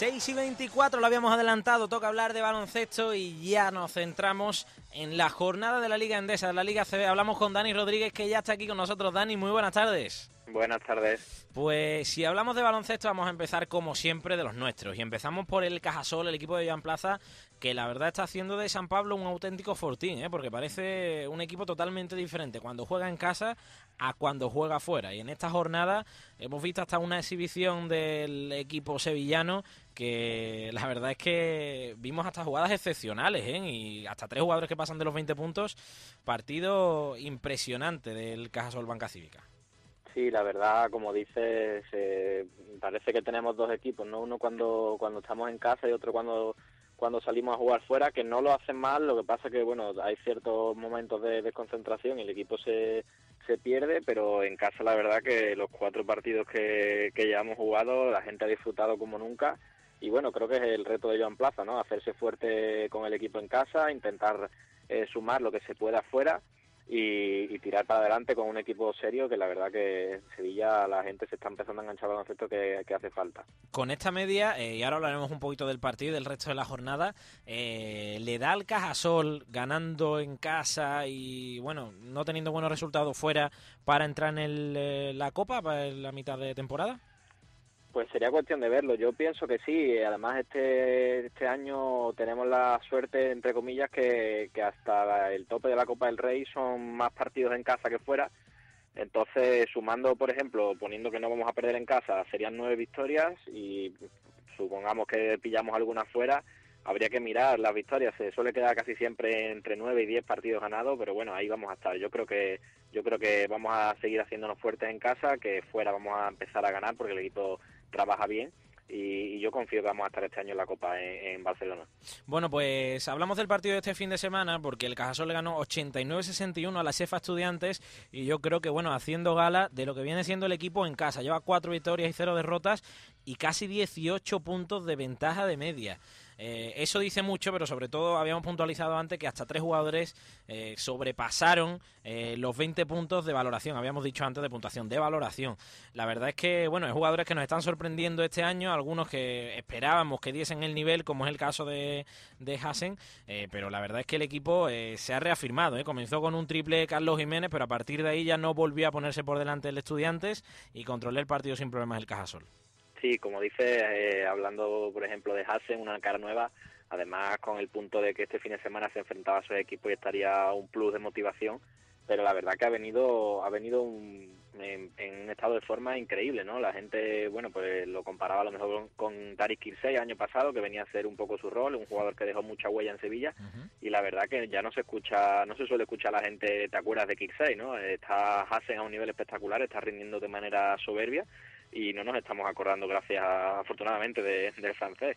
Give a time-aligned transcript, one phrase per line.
[0.00, 5.18] 6 y 24 lo habíamos adelantado, toca hablar de baloncesto y ya nos centramos en
[5.18, 7.06] la jornada de la Liga Endesa, de la Liga CB.
[7.06, 9.12] Hablamos con Dani Rodríguez que ya está aquí con nosotros.
[9.12, 10.30] Dani, muy buenas tardes.
[10.52, 11.46] Buenas tardes.
[11.52, 15.46] Pues si hablamos de baloncesto vamos a empezar como siempre de los nuestros y empezamos
[15.46, 17.20] por el Cajasol, el equipo de Joan Plaza,
[17.58, 20.30] que la verdad está haciendo de San Pablo un auténtico fortín, ¿eh?
[20.30, 23.56] porque parece un equipo totalmente diferente cuando juega en casa
[23.98, 25.14] a cuando juega fuera.
[25.14, 26.06] Y en esta jornada
[26.38, 29.62] hemos visto hasta una exhibición del equipo sevillano
[29.94, 33.58] que la verdad es que vimos hasta jugadas excepcionales ¿eh?
[33.58, 35.76] y hasta tres jugadores que pasan de los 20 puntos.
[36.24, 39.49] Partido impresionante del Cajasol Banca Cívica.
[40.14, 41.84] Sí, la verdad, como dices,
[42.80, 44.20] parece que tenemos dos equipos, ¿no?
[44.20, 46.56] Uno cuando, cuando estamos en casa y otro cuando,
[46.96, 49.92] cuando salimos a jugar fuera, que no lo hacen mal, lo que pasa que, bueno,
[50.02, 53.04] hay ciertos momentos de desconcentración y el equipo se,
[53.46, 57.56] se pierde, pero en casa la verdad que los cuatro partidos que, que ya hemos
[57.56, 59.58] jugado, la gente ha disfrutado como nunca
[60.00, 61.78] y bueno, creo que es el reto de Joan Plaza, ¿no?
[61.78, 64.50] Hacerse fuerte con el equipo en casa, intentar
[64.88, 66.40] eh, sumar lo que se pueda afuera
[66.92, 71.04] y, tirar para adelante con un equipo serio que la verdad que en Sevilla la
[71.04, 73.44] gente se está empezando a enganchar al concepto que, hace falta.
[73.70, 76.56] Con esta media, eh, y ahora hablaremos un poquito del partido y del resto de
[76.56, 77.14] la jornada,
[77.46, 83.52] eh, ¿le da al Cajasol ganando en casa y bueno, no teniendo buenos resultados fuera
[83.84, 86.98] para entrar en eh, la Copa para la mitad de temporada?
[87.92, 88.94] Pues sería cuestión de verlo.
[88.94, 89.98] Yo pienso que sí.
[89.98, 95.76] Además, este, este año tenemos la suerte, entre comillas, que, que hasta el tope de
[95.76, 98.30] la Copa del Rey son más partidos en casa que fuera.
[98.94, 103.34] Entonces, sumando, por ejemplo, poniendo que no vamos a perder en casa, serían nueve victorias
[103.48, 103.92] y
[104.56, 106.42] supongamos que pillamos alguna fuera,
[106.84, 108.14] habría que mirar las victorias.
[108.18, 111.70] Se suele quedar casi siempre entre nueve y diez partidos ganados, pero bueno, ahí vamos
[111.70, 111.96] a estar.
[111.96, 112.60] Yo creo que
[112.92, 116.64] yo creo que vamos a seguir haciéndonos fuertes en casa, que fuera vamos a empezar
[116.66, 118.52] a ganar porque el equipo trabaja bien
[118.92, 121.82] y, yo confío que vamos a estar este año en la Copa en, Barcelona.
[122.26, 125.58] Bueno, pues hablamos del partido de este fin de semana porque el Cajasol le ganó
[125.60, 127.80] 89-61 a la Cefa Estudiantes
[128.12, 130.94] y yo creo que, bueno, haciendo gala de lo que viene siendo el equipo en
[130.94, 131.22] casa.
[131.22, 132.82] Lleva cuatro victorias y cero derrotas
[133.24, 135.98] y casi 18 puntos de ventaja de media.
[136.42, 140.16] Eh, eso dice mucho, pero sobre todo habíamos puntualizado antes que hasta tres jugadores
[140.48, 143.76] eh, sobrepasaron eh, los 20 puntos de valoración.
[143.76, 145.58] Habíamos dicho antes de puntuación, de valoración.
[145.92, 149.58] La verdad es que, bueno, hay jugadores que nos están sorprendiendo este año, algunos que
[149.58, 152.06] esperábamos que diesen el nivel, como es el caso de,
[152.38, 152.98] de Hassen,
[153.50, 155.82] pero la verdad es que el equipo se ha reafirmado.
[155.84, 158.92] Comenzó con un triple Carlos Jiménez, pero a partir de ahí ya no volvió a
[158.92, 160.42] ponerse por delante el Estudiantes
[160.72, 162.46] y controló el partido sin problemas el Cajasol.
[163.00, 166.50] Sí, como dice, eh, hablando por ejemplo de Hassen, una cara nueva,
[166.90, 169.88] además con el punto de que este fin de semana se enfrentaba a su equipo
[169.88, 171.60] y estaría un plus de motivación,
[172.06, 174.30] pero la verdad que ha venido, ha venido en,
[175.22, 176.60] un estado de forma increíble, ¿no?
[176.60, 180.60] La gente, bueno, pues lo comparaba a lo mejor con, Tarik Kirsey año pasado, que
[180.60, 183.34] venía a hacer un poco su rol, un jugador que dejó mucha huella en Sevilla,
[183.80, 186.68] y la verdad que ya no se escucha, no se suele escuchar a la gente,
[186.68, 187.78] ¿te acuerdas de Kirsey, no?
[187.78, 191.24] Está Hassen a un nivel espectacular, está rindiendo de manera soberbia,
[191.72, 195.16] y no nos estamos acordando, gracias afortunadamente, del francés.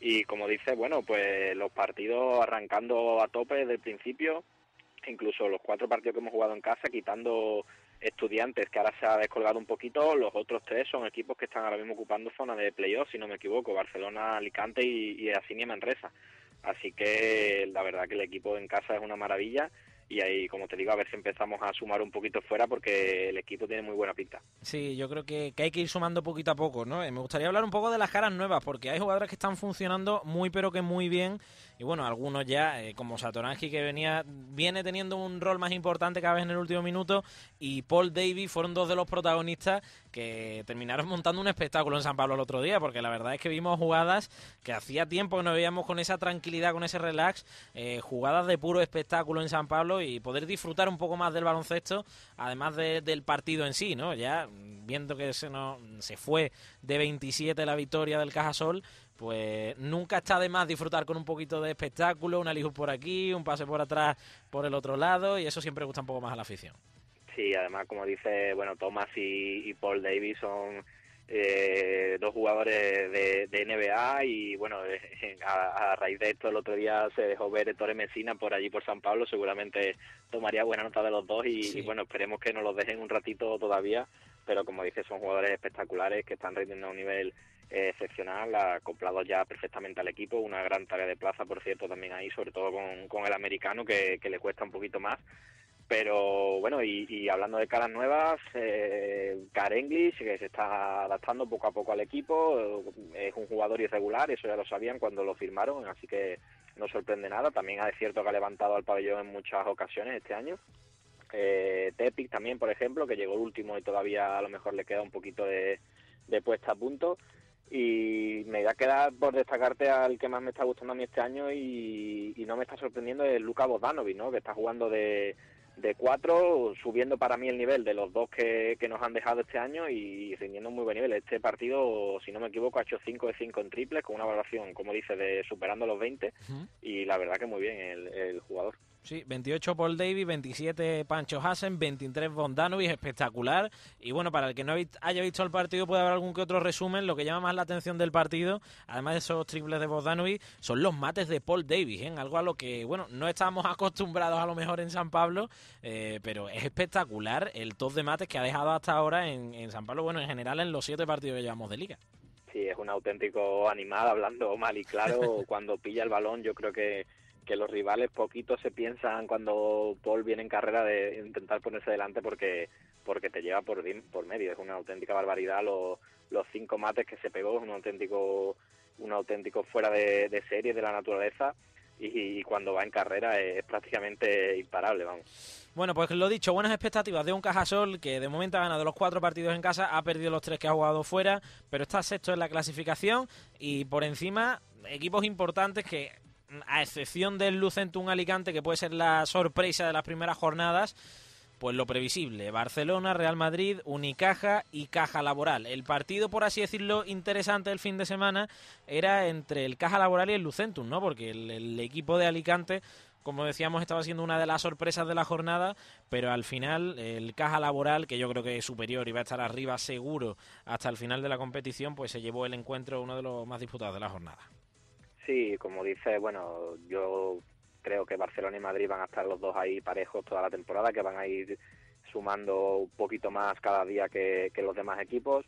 [0.00, 4.42] Y como dice, bueno, pues los partidos arrancando a tope desde el principio,
[5.06, 7.64] incluso los cuatro partidos que hemos jugado en casa, quitando
[8.00, 11.64] estudiantes, que ahora se ha descolgado un poquito, los otros tres son equipos que están
[11.64, 15.66] ahora mismo ocupando zona de playoff, si no me equivoco, Barcelona, Alicante y, y Asinia
[15.66, 16.10] Manresa.
[16.64, 19.70] Así que la verdad que el equipo en casa es una maravilla
[20.12, 23.30] y ahí, como te digo, a ver si empezamos a sumar un poquito fuera porque
[23.30, 24.42] el equipo tiene muy buena pinta.
[24.60, 27.02] Sí, yo creo que, hay que ir sumando poquito a poco, ¿no?
[27.02, 29.56] Eh, me gustaría hablar un poco de las caras nuevas porque hay jugadores que están
[29.56, 31.40] funcionando muy pero que muy bien
[31.82, 36.22] y bueno, algunos ya, eh, como Satoransky que venía, viene teniendo un rol más importante
[36.22, 37.24] cada vez en el último minuto
[37.58, 39.82] y Paul Davis fueron dos de los protagonistas
[40.12, 43.40] que terminaron montando un espectáculo en San Pablo el otro día porque la verdad es
[43.40, 44.30] que vimos jugadas
[44.62, 47.44] que hacía tiempo que no veíamos con esa tranquilidad, con ese relax,
[47.74, 51.42] eh, jugadas de puro espectáculo en San Pablo y poder disfrutar un poco más del
[51.42, 54.14] baloncesto, además del partido en sí, ¿no?
[54.14, 54.48] Ya
[54.84, 56.52] viendo que se, no, se fue
[56.82, 58.84] de 27 la victoria del Cajasol,
[59.22, 63.32] pues nunca está de más disfrutar con un poquito de espectáculo, una liju por aquí,
[63.32, 64.16] un pase por atrás
[64.50, 66.74] por el otro lado, y eso siempre gusta un poco más a la afición.
[67.36, 70.84] Sí, además, como dice, bueno, Thomas y Paul Davis son
[71.34, 77.08] eh, dos jugadores de, NBA y bueno, eh, a, raíz de esto el otro día
[77.16, 79.96] se dejó ver Torre Mesina por allí por San Pablo, seguramente
[80.30, 83.58] tomaría buena nota de los dos y, bueno, esperemos que nos los dejen un ratito
[83.58, 84.06] todavía,
[84.44, 87.32] pero como dice, son jugadores espectaculares que están rindiendo a un nivel
[87.72, 92.30] excepcional, acoplados ya perfectamente al equipo, una gran tarea de plaza, por cierto, también ahí,
[92.30, 95.18] sobre todo con, con el americano que, que le cuesta un poquito más
[95.92, 101.66] pero bueno, y, hablando de caras nuevas, eh, Car English, que se está adaptando poco
[101.66, 102.82] a poco al equipo,
[103.14, 106.38] es un jugador irregular, eso ya lo sabían cuando lo firmaron, así que
[106.76, 107.50] no sorprende nada.
[107.50, 110.58] También es cierto que ha levantado al pabellón en muchas ocasiones este año.
[111.30, 115.02] Eh, Tepic también, por ejemplo, que llegó último y todavía a lo mejor le queda
[115.02, 115.78] un poquito de,
[116.42, 117.18] puesta a punto.
[117.74, 121.04] Y me da a quedar por destacarte al que más me está gustando a mí
[121.04, 124.30] este año y, y no me está sorprendiendo es Luca Bogdanovic, ¿no?
[124.30, 125.36] que está jugando de,
[125.78, 129.40] de cuatro, subiendo para mí el nivel de los dos que, que, nos han dejado
[129.40, 131.14] este año y rindiendo un muy buen nivel.
[131.14, 134.26] Este partido, si no me equivoco, ha hecho 5 de 5 en triples con una
[134.26, 136.30] valoración, como dice, de superando los 20
[136.82, 138.76] y la verdad que muy bien el jugador.
[139.02, 143.68] Sí, 28 Paul Davis, 27 Pancho Hassen, 23 Bondanovic, espectacular.
[143.98, 146.60] Y bueno, para el que no haya visto el partido puede haber algún que otro
[146.60, 147.06] resumen.
[147.08, 150.82] Lo que llama más la atención del partido, además de esos triples de Bondanovic, son
[150.84, 152.14] los mates de Paul Davis, ¿eh?
[152.16, 155.48] algo a lo que, bueno, no estamos acostumbrados a lo mejor en San Pablo,
[155.82, 159.72] eh, pero es espectacular el top de mates que ha dejado hasta ahora en, en
[159.72, 161.98] San Pablo, bueno, en general en los siete partidos que llevamos de liga.
[162.52, 166.72] Sí, es un auténtico animal, hablando mal y claro, cuando pilla el balón yo creo
[166.72, 167.06] que
[167.44, 172.22] que los rivales poquito se piensan cuando Paul viene en carrera de intentar ponerse delante
[172.22, 172.68] porque
[173.04, 174.52] porque te lleva por por medio.
[174.52, 175.62] Es una auténtica barbaridad.
[175.64, 175.98] Los,
[176.30, 178.56] los cinco mates que se pegó es un auténtico
[178.98, 181.54] un auténtico fuera de, serie de la naturaleza.
[181.98, 185.70] Y, cuando va en carrera es, prácticamente imparable vamos.
[185.72, 188.94] Bueno, pues lo dicho, buenas expectativas de un Cajasol que de momento ha ganado los
[188.94, 191.40] cuatro partidos en casa, ha perdido los tres que ha jugado fuera,
[191.70, 193.28] pero está sexto en la clasificación
[193.60, 196.10] y por encima equipos importantes que
[196.66, 200.96] a excepción del Lucentum Alicante, que puede ser la sorpresa de las primeras jornadas,
[201.62, 205.64] pues lo previsible, Barcelona, Real Madrid, Unicaja y Caja Laboral.
[205.64, 208.48] El partido, por así decirlo, interesante del fin de semana
[208.88, 211.00] era entre el Caja Laboral y el Lucentum, ¿no?
[211.00, 212.82] Porque el, equipo de Alicante,
[213.22, 215.76] como decíamos, estaba siendo una de las sorpresas de la jornada,
[216.08, 219.22] pero al final el Caja Laboral, que yo creo que es superior y va a
[219.22, 223.14] estar arriba seguro hasta el final de la competición, pues se llevó el encuentro uno
[223.14, 224.50] de los más disputados de la jornada.
[225.26, 227.38] Sí, como dice, bueno, yo
[227.82, 230.92] creo que Barcelona y Madrid van a estar los dos ahí parejos toda la temporada,
[230.92, 231.58] que van a ir
[232.10, 235.44] sumando un poquito más cada día que, los demás equipos.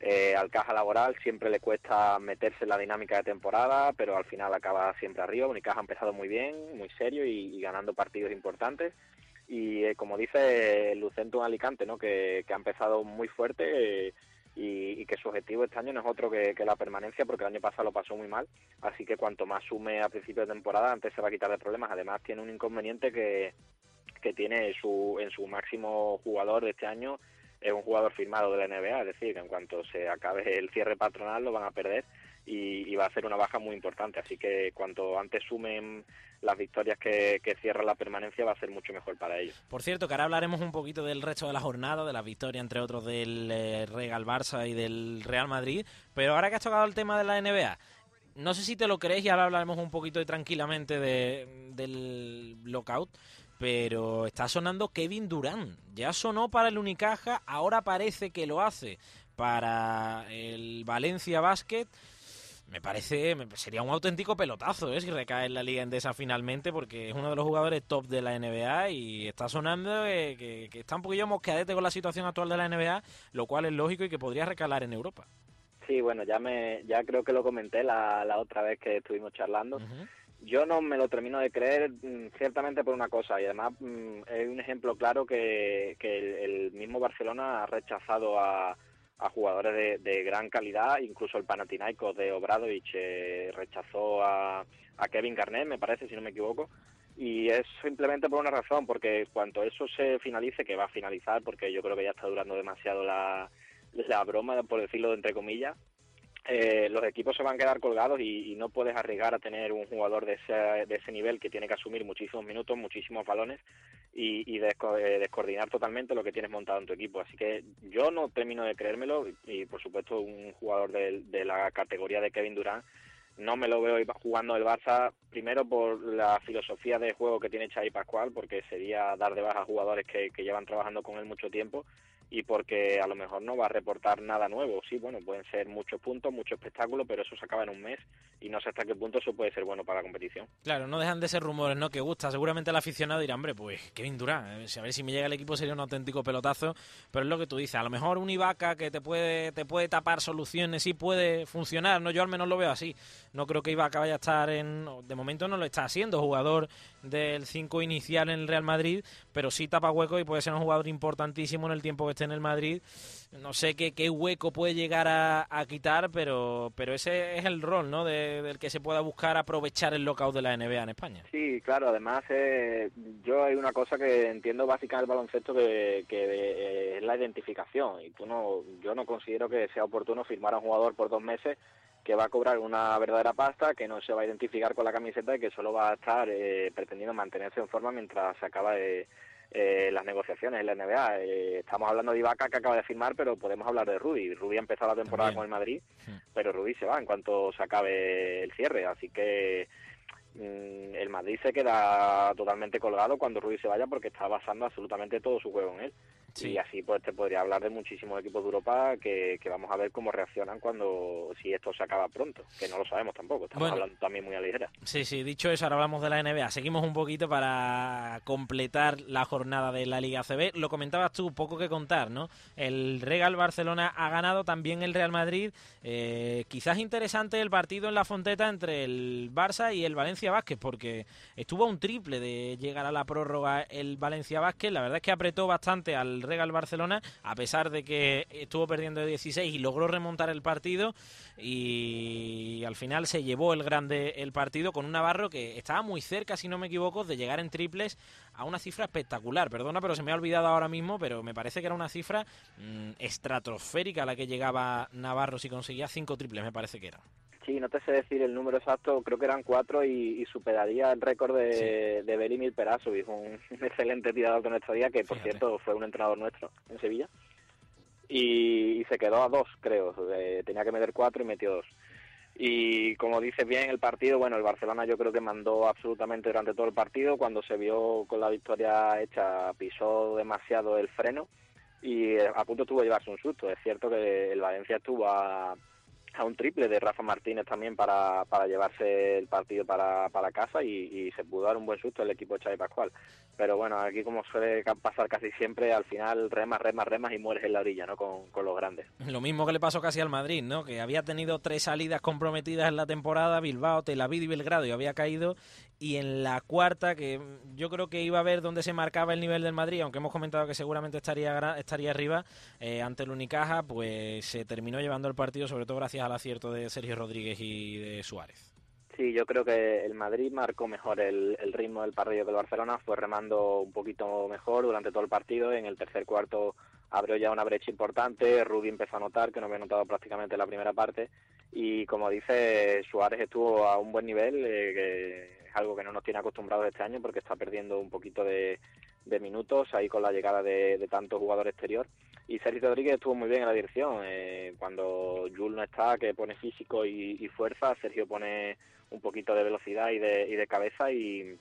[0.00, 4.24] Eh, al Caja Laboral siempre le cuesta meterse en la dinámica de temporada, pero al
[4.24, 5.46] final acaba siempre arriba.
[5.46, 8.92] Unicaja ha empezado muy bien, muy serio y, ganando partidos importantes.
[9.46, 11.98] Y eh, como dice Lucentum Alicante, ¿no?
[11.98, 14.08] que, que ha empezado muy fuerte.
[14.08, 14.14] Eh,
[14.54, 17.60] y, que su objetivo este año no es otro que, la permanencia porque el año
[17.60, 18.46] pasado lo pasó muy mal.
[18.80, 21.58] Así que cuanto más sume a principio de temporada antes se va a quitar de
[21.58, 21.90] problemas.
[21.90, 23.54] Además tiene un inconveniente que,
[24.20, 27.18] que tiene su, en su máximo jugador de este año
[27.60, 30.68] es un jugador firmado de la NBA es decir que en cuanto se acabe el
[30.70, 32.04] cierre patronal lo van a perder
[32.44, 34.20] y, va a ser una baja muy importante.
[34.20, 36.04] Así que cuanto antes sumen
[36.40, 39.62] las victorias que, cierran la permanencia va a ser mucho mejor para ellos.
[39.68, 42.62] Por cierto, que ahora hablaremos un poquito del resto de la jornada, de las victorias
[42.62, 46.84] entre otros del eh, Real Barça y del Real Madrid, pero ahora que has tocado
[46.84, 47.78] el tema de la NBA,
[48.34, 53.10] no sé si te lo crees y ahora hablaremos un poquito tranquilamente de, del lockout,
[53.58, 55.78] pero está sonando Kevin Durant.
[55.94, 58.98] Ya sonó para el Unicaja, ahora parece que lo hace
[59.36, 61.86] para el Valencia Basket
[62.72, 65.00] me parece, sería un auténtico pelotazo ¿eh?
[65.02, 68.22] si recae en la Liga Endesa finalmente, porque es uno de los jugadores top de
[68.22, 72.56] la NBA y está sonando que, está un poquillo mosqueadete con la situación actual de
[72.56, 73.02] la NBA,
[73.32, 75.26] lo cual es lógico y que podría recalar en Europa.
[75.86, 79.34] Sí, bueno, ya me ya creo que lo comenté la, la otra vez que estuvimos
[79.34, 79.78] charlando.
[80.40, 84.22] Yo no me lo termino de creer, mm, ciertamente por una cosa, y además mm,
[84.28, 88.78] es un ejemplo claro que, que el mismo Barcelona ha rechazado a
[89.22, 94.64] a jugadores de, gran calidad, incluso el Panathinaikos de Obradovich eh, rechazó a,
[94.96, 96.68] a, Kevin Garnett, me parece, si no me equivoco,
[97.16, 101.42] y es simplemente por una razón, porque cuanto eso se finalice, que va a finalizar,
[101.42, 103.48] porque yo creo que ya está durando demasiado la,
[103.94, 105.76] la broma, por decirlo entre comillas,
[106.44, 109.86] eh, los equipos se van a quedar colgados y, no puedes arriesgar a tener un
[109.86, 113.60] jugador de ese, de ese nivel que tiene que asumir muchísimos minutos, muchísimos balones
[114.12, 117.20] y, eh, descoordinar totalmente lo que tienes montado en tu equipo.
[117.20, 122.20] Así que yo no termino de creérmelo y, por supuesto, un jugador de, la categoría
[122.20, 122.84] de Kevin Durant
[123.38, 127.70] no me lo veo jugando el Barça, primero por la filosofía de juego que tiene
[127.70, 131.24] Xavi Pascual, porque sería dar de baja a jugadores que, que llevan trabajando con él
[131.24, 131.86] mucho tiempo
[132.32, 134.80] y porque a lo mejor no va a reportar nada nuevo.
[134.88, 138.00] Sí, bueno, pueden ser muchos puntos, mucho espectáculo, pero eso se acaba en un mes
[138.40, 140.46] y no sé hasta qué punto eso puede ser bueno para la competición.
[140.64, 141.90] Claro, no dejan de ser rumores, ¿no?
[141.90, 142.30] Que gusta.
[142.30, 145.34] Seguramente el aficionado dirá, hombre, pues Kevin Durán, eh, a ver si me llega el
[145.34, 146.74] equipo sería un auténtico pelotazo,
[147.10, 149.66] pero es lo que tú dices, a lo mejor un Ibaka que te puede, te
[149.66, 152.10] puede tapar soluciones, sí puede funcionar, ¿no?
[152.10, 152.96] Yo al menos lo veo así.
[153.34, 154.86] No creo que Ibaka vaya a estar en...
[155.06, 156.68] De momento no lo está haciendo, jugador
[157.02, 160.60] del 5 inicial en el Real Madrid, pero sí tapa hueco y puede ser un
[160.60, 162.82] jugador importantísimo en el tiempo que esté en el Madrid.
[163.40, 167.90] No sé qué, qué hueco puede llegar a, quitar, pero, pero ese es el rol
[167.90, 168.04] ¿no?
[168.04, 171.24] del que se pueda buscar aprovechar el lockout de la NBA en España.
[171.30, 172.90] Sí, claro, además eh,
[173.24, 177.16] yo hay una cosa que entiendo básica en el baloncesto que, que eh, es la
[177.16, 181.08] identificación y tú no, yo no considero que sea oportuno firmar a un jugador por
[181.08, 181.56] dos meses
[182.04, 184.92] que va a cobrar una verdadera pasta, que no se va a identificar con la
[184.92, 188.74] camiseta y que solo va a estar eh, pretendiendo mantenerse en forma mientras se acaba
[188.74, 189.06] de,
[189.54, 191.20] eh, las negociaciones en la NBA.
[191.20, 194.34] Eh, estamos hablando de Ibaka que acaba de firmar, pero podemos hablar de Rudy.
[194.34, 195.82] Rudy ha empezado la temporada con el Madrid,
[196.32, 199.68] pero Rudy se va en cuanto se acabe el cierre, así que
[200.36, 205.20] mm, el Madrid se queda totalmente colgado cuando Rudy se vaya porque está basando absolutamente
[205.20, 205.92] todo su juego en él.
[206.40, 209.90] Y así pues te podría hablar de muchísimos equipos de Europa que, vamos a ver
[209.90, 213.94] cómo reaccionan cuando si esto se acaba pronto, que no lo sabemos tampoco, estamos hablando
[213.98, 214.70] también muy a ligera.
[214.84, 216.50] Sí, sí, dicho eso, ahora hablamos de la NBA.
[216.50, 220.56] Seguimos un poquito para completar la jornada de la Liga CB.
[220.56, 222.28] Lo comentabas tú, poco que contar, ¿no?
[222.56, 225.52] El Real Barcelona ha ganado también el Real Madrid.
[225.82, 230.58] Eh, quizás interesante el partido en la Fonteta entre el Barça y el Valencia Vázquez,
[230.58, 234.72] porque estuvo a un triple de llegar a la prórroga el Valencia Vázquez.
[234.72, 239.00] La verdad es que apretó bastante al Regal Barcelona, a pesar de que estuvo perdiendo
[239.00, 240.94] de 16 y logró remontar el partido
[241.38, 246.00] y al final se llevó el grande el partido con un Navarro que estaba muy
[246.00, 247.98] cerca, si no me equivoco, de llegar en triples
[248.34, 249.50] a una cifra espectacular.
[249.50, 252.26] Perdona, pero se me ha olvidado ahora mismo, pero me parece que era una cifra
[252.58, 257.00] mm, estratosférica la que llegaba Navarro si conseguía cinco triples, me parece que era.
[257.44, 261.00] Sí, no te sé decir el número exacto, creo que eran cuatro y, superaría el
[261.00, 265.74] récord de, de Perazo, y un, excelente tirador de nuestro día, que por cierto fue
[265.74, 267.08] un entrenador nuestro en Sevilla.
[268.08, 269.94] Y, se quedó a dos, creo,
[270.44, 271.66] tenía que meter cuatro y metió dos.
[272.34, 276.54] Y como dices bien, el partido, bueno, el Barcelona yo creo que mandó absolutamente durante
[276.54, 281.28] todo el partido, cuando se vio con la victoria hecha, pisó demasiado el freno
[281.82, 283.50] y a punto estuvo de llevarse un susto.
[283.50, 285.56] Es cierto que el Valencia estuvo a
[286.14, 290.62] a un triple de Rafa Martínez también para, para llevarse el partido para, para casa
[290.62, 292.92] y, se pudo dar un buen susto el equipo de Xavi Pascual.
[293.36, 297.44] Pero bueno, aquí como suele pasar casi siempre, al final remas, remas, remas y mueres
[297.44, 297.96] en la orilla, ¿no?
[297.96, 298.86] Con, con, los grandes.
[299.06, 300.64] Lo mismo que le pasó casi al Madrid, ¿no?
[300.64, 304.70] Que había tenido tres salidas comprometidas en la temporada, Bilbao, Tel Aviv y Belgrado, y
[304.70, 305.36] había caído
[305.82, 307.20] y en la cuarta, que
[307.56, 310.12] yo creo que iba a ver dónde se marcaba el nivel del Madrid, aunque hemos
[310.12, 312.24] comentado que seguramente estaría, estaría arriba
[312.60, 316.52] eh, ante el Unicaja, pues se terminó llevando el partido, sobre todo gracias al acierto
[316.52, 318.54] de Sergio Rodríguez y de Suárez.
[318.96, 322.78] Sí, yo creo que el Madrid marcó mejor el, ritmo del partido que el Barcelona,
[322.78, 326.54] fue remando un poquito mejor durante todo el partido, en el tercer cuarto
[326.90, 330.46] abrió ya una brecha importante, Rudy empezó a notar, que no había notado prácticamente la
[330.46, 331.08] primera parte,
[331.50, 336.04] y como dice, Suárez estuvo a un buen nivel, eh, que algo que no nos
[336.04, 338.58] tiene acostumbrados este año porque está perdiendo un poquito de,
[339.20, 341.86] minutos ahí con la llegada de, de tanto jugador exterior.
[342.28, 344.00] Y Sergio Rodríguez estuvo muy bien en la dirección.
[344.04, 348.56] Eh, cuando Jules no está, que pone físico y, fuerza, Sergio pone
[348.90, 351.36] un poquito de velocidad y de, y de cabeza y,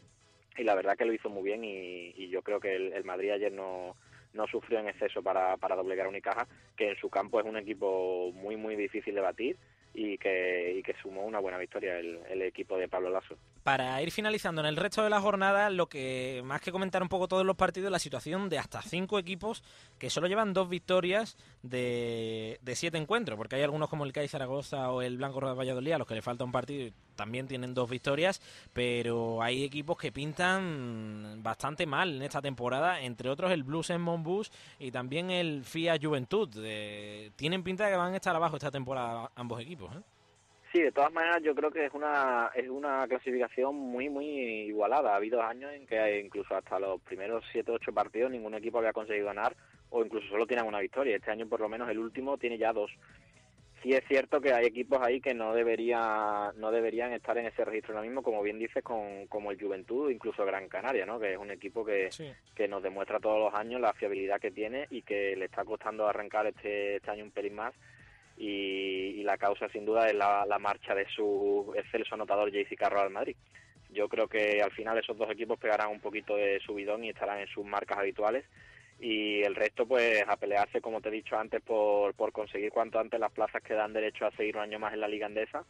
[0.57, 3.95] la verdad que lo hizo muy bien y, yo creo que el, Madrid ayer no,
[4.33, 7.57] no sufrió en exceso para, para doblegar a Unicaja, que en su campo es un
[7.57, 9.57] equipo muy, muy difícil de batir
[9.93, 13.36] y que, y que sumó una buena victoria el, el, equipo de Pablo Lasso.
[13.63, 17.10] Para ir finalizando en el resto de la jornada, lo que más que comentar un
[17.10, 19.63] poco todos los partidos, la situación de hasta cinco equipos
[20.00, 24.27] que solo llevan dos victorias de, de siete encuentros, porque hay algunos como el CAI
[24.27, 27.75] Zaragoza o el Blanco de Valladolid a los que le falta un partido también tienen
[27.75, 28.41] dos victorias,
[28.73, 34.01] pero hay equipos que pintan bastante mal en esta temporada, entre otros el Blues en
[34.01, 36.49] Monbus y también el FIA Juventud.
[37.35, 39.95] tienen pinta de que van a estar abajo esta temporada ambos equipos.
[39.95, 39.99] ¿eh?
[40.71, 45.11] Sí, de todas maneras yo creo que es una es una clasificación muy muy igualada.
[45.11, 48.93] Ha habido años en que incluso hasta los primeros 7 ocho partidos ningún equipo había
[48.93, 49.55] conseguido ganar
[49.91, 51.17] o incluso solo tienen una victoria.
[51.17, 52.89] Este año por lo menos el último tiene ya dos.
[53.81, 57.65] Sí es cierto que hay equipos ahí que no debería no deberían estar en ese
[57.65, 61.19] registro ahora mismo, como bien dices, con, como el Juventud, incluso Gran Canaria, ¿no?
[61.19, 62.09] que es un equipo que,
[62.55, 66.07] que nos demuestra todos los años la fiabilidad que tiene y que le está costando
[66.07, 67.73] arrancar este, este año un pelín más
[68.38, 73.11] y, la causa sin duda es la, marcha de su excelso anotador JC Carro al
[73.11, 73.35] Madrid.
[73.91, 77.39] Yo creo que al final esos dos equipos pegarán un poquito de subidón y estarán
[77.39, 78.45] en sus marcas habituales
[79.01, 83.00] y el resto pues a pelearse como te he dicho antes por, por conseguir cuanto
[83.00, 85.65] antes las plazas que dan derecho a seguir un año más en la liga andesa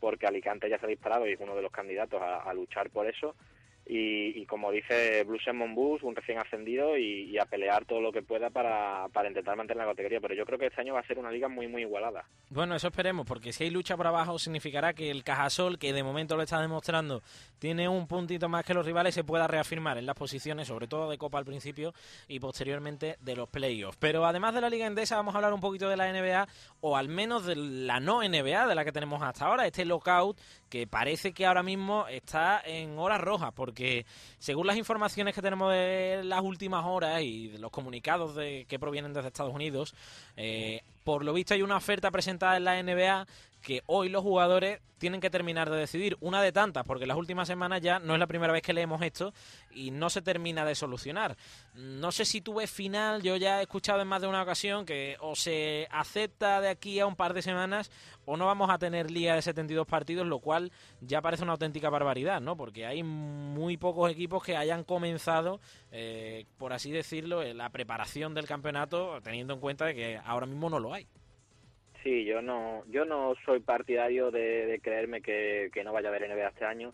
[0.00, 3.06] porque Alicante ya se ha disparado y es uno de los candidatos a luchar por
[3.06, 3.36] eso
[3.92, 8.50] y, como dice Blues Monbus, un recién ascendido y, a pelear todo lo que pueda
[8.50, 10.20] para, para, intentar mantener la categoría.
[10.20, 12.24] Pero yo creo que este año va a ser una liga muy, muy igualada.
[12.50, 16.04] Bueno, eso esperemos, porque si hay lucha por abajo significará que el Cajasol, que de
[16.04, 17.22] momento lo está demostrando,
[17.58, 21.10] tiene un puntito más que los rivales, se pueda reafirmar en las posiciones, sobre todo
[21.10, 21.92] de Copa al principio
[22.28, 23.96] y posteriormente de los playoffs.
[23.98, 26.46] Pero además de la Liga Endesa, vamos a hablar un poquito de la NBA,
[26.80, 30.38] o al menos de la no NBA, de la que tenemos hasta ahora, este lockout
[30.68, 33.79] que parece que ahora mismo está en horas rojas, porque
[34.38, 38.78] según las informaciones que tenemos de las últimas horas y de los comunicados de, que
[38.78, 39.94] provienen desde Estados Unidos,
[40.36, 43.26] eh, por lo visto hay una oferta presentada en la NBA
[43.60, 47.48] que hoy los jugadores tienen que terminar de decidir, una de tantas, porque las últimas
[47.48, 49.32] semanas ya no es la primera vez que leemos esto
[49.70, 51.38] y no se termina de solucionar.
[51.74, 54.84] No sé si tú ves final, yo ya he escuchado en más de una ocasión
[54.84, 57.90] que o se acepta de aquí a un par de semanas
[58.26, 61.88] o no vamos a tener liga de 72 partidos, lo cual ya parece una auténtica
[61.88, 62.56] barbaridad, ¿no?
[62.56, 65.60] Porque hay muy pocos equipos que hayan comenzado,
[65.92, 70.68] eh, por así decirlo, la preparación del campeonato, teniendo en cuenta de que ahora mismo
[70.68, 70.99] no lo hay.
[72.02, 76.48] Sí, yo no, yo no soy partidario de, creerme que, no vaya a haber NBA
[76.48, 76.92] este año.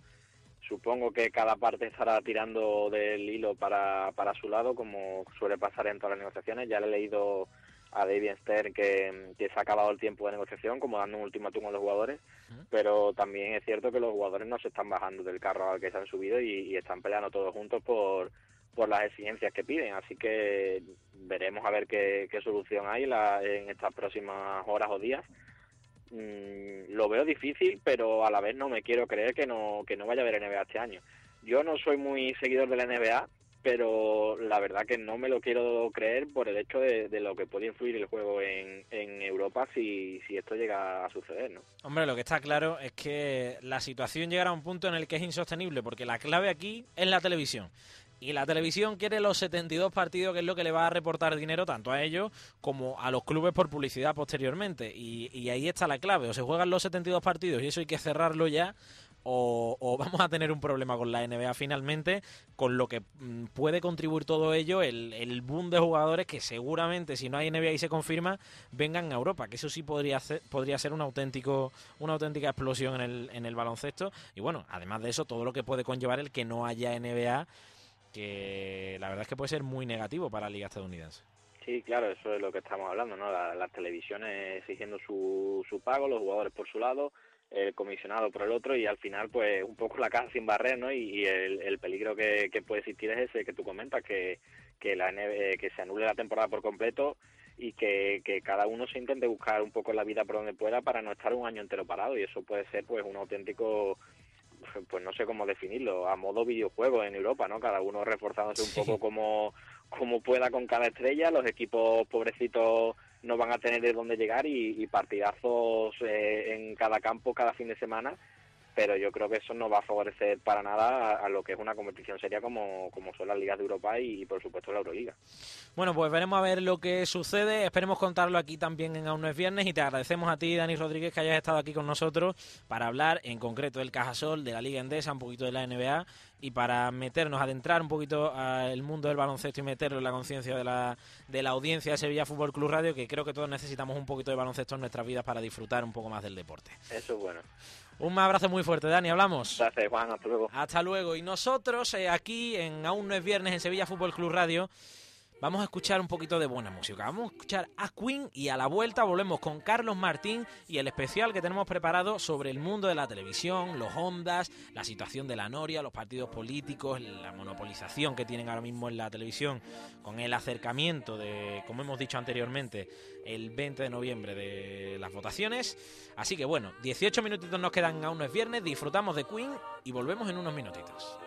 [0.66, 5.86] Supongo que cada parte estará tirando del hilo para, para su lado, como suele pasar
[5.86, 6.68] en todas las negociaciones.
[6.68, 7.46] Ya le he leído
[7.92, 11.66] a David Stern que, se ha acabado el tiempo de negociación, como dando un ultimátum
[11.66, 12.20] a los jugadores,
[12.68, 15.92] pero también es cierto que los jugadores no se están bajando del carro al que
[15.92, 18.32] se han subido y están peleando todos juntos por,
[18.76, 19.94] por las exigencias que piden.
[19.94, 20.82] Así que
[21.20, 25.25] veremos a ver qué, solución hay en estas próximas horas o días.
[26.11, 29.96] Mm, lo veo difícil, pero a la vez no me quiero creer que no, que
[29.96, 31.00] no vaya a haber NBA este año.
[31.42, 33.28] Yo no soy muy seguidor de la NBA,
[33.66, 37.46] pero la verdad que no me lo quiero creer por el hecho de, lo que
[37.46, 41.62] puede influir el juego en, en Europa si, si, esto llega a suceder, ¿no?
[41.82, 45.08] Hombre, lo que está claro es que la situación llegará a un punto en el
[45.08, 47.68] que es insostenible, porque la clave aquí es la televisión.
[48.18, 51.37] Y la televisión quiere los 72 partidos, que es lo que le va a reportar
[51.37, 54.90] dinero tanto a ellos como a los clubes por publicidad posteriormente.
[54.94, 56.28] Y, ahí está la clave.
[56.28, 58.75] O se juegan los 72 partidos y eso hay que cerrarlo ya.
[59.28, 62.23] O, vamos a tener un problema con la NBA finalmente,
[62.54, 67.28] con lo que mm, puede contribuir todo ello, el, boom de jugadores que seguramente, si
[67.28, 68.38] no hay NBA y se confirma,
[68.70, 72.94] vengan a Europa, que eso sí podría, ser, podría ser un auténtico, una auténtica explosión
[72.94, 74.12] en el, en el baloncesto.
[74.37, 77.48] Y bueno, además de eso, todo lo que puede conllevar el que no haya NBA
[78.16, 81.22] que la verdad es que puede ser muy negativo para la liga estadounidense.
[81.66, 83.31] Sí, claro, eso es lo que estamos hablando, ¿no?
[83.31, 87.12] las televisiones exigiendo su, su pago, los jugadores por su lado,
[87.50, 90.79] el comisionado por el otro y al final pues un poco la casa sin barrer,
[90.79, 90.90] ¿no?
[90.92, 94.38] Y, el, peligro que, puede existir es ese que tú comentas, que,
[94.81, 97.16] que, la que se anule la temporada por completo
[97.59, 100.83] y que, que cada uno se intente buscar un poco la vida por donde pueda
[100.83, 103.98] para no estar un año entero parado y eso puede ser pues un auténtico
[104.88, 107.61] pues no sé cómo definirlo, a modo videojuego en Europa, ¿no?
[107.61, 109.55] Cada uno reforzándose un poco como,
[109.88, 114.46] como pueda con cada estrella, los equipos pobrecitos no van a tener de dónde llegar
[114.46, 118.16] y, partidazos eh, en cada campo cada fin de semana
[118.76, 121.58] pero yo creo que eso no va a favorecer para nada a, lo que es
[121.58, 125.14] una competición seria como, como son las ligas de Europa y, por supuesto la Euroliga.
[125.74, 129.28] Bueno, pues veremos a ver lo que sucede, esperemos contarlo aquí también en Aún no
[129.28, 132.36] es viernes y te agradecemos a ti, Dani Rodríguez, que hayas estado aquí con nosotros
[132.68, 136.04] para hablar en concreto del Cajasol, de la Liga Endesa, un poquito de la NBA
[136.38, 140.54] y para meternos, adentrar un poquito al mundo del baloncesto y meterlo en la conciencia
[140.54, 143.96] de la, de la audiencia de Sevilla Fútbol Club Radio, que creo que todos necesitamos
[143.96, 146.72] un poquito de baloncesto en nuestras vidas para disfrutar un poco más del deporte.
[146.90, 147.40] Eso es bueno.
[147.98, 149.56] Un abrazo muy fuerte, Dani, hablamos.
[149.59, 150.48] Gracias, Juan, hasta luego.
[150.52, 151.16] Hasta luego.
[151.16, 154.68] Y nosotros, eh, aquí en Aún no es viernes en Sevilla Fútbol Club Radio,
[155.38, 157.05] Vamos a escuchar un poquito de buena música.
[157.05, 160.88] Vamos a escuchar a Queen y a la vuelta volvemos con Carlos Martín y el
[160.88, 165.37] especial que tenemos preparado sobre el mundo de la televisión, los ondas, la situación de
[165.37, 169.61] la Noria, los partidos políticos, la monopolización que tienen ahora mismo en la televisión
[170.01, 172.88] con el acercamiento de, como hemos dicho anteriormente,
[173.27, 175.77] el 20 de noviembre de las votaciones.
[176.16, 179.53] Así que bueno, 18 minutitos nos quedan, aún no es viernes, disfrutamos de Queen
[179.85, 181.18] y volvemos en unos minutitos.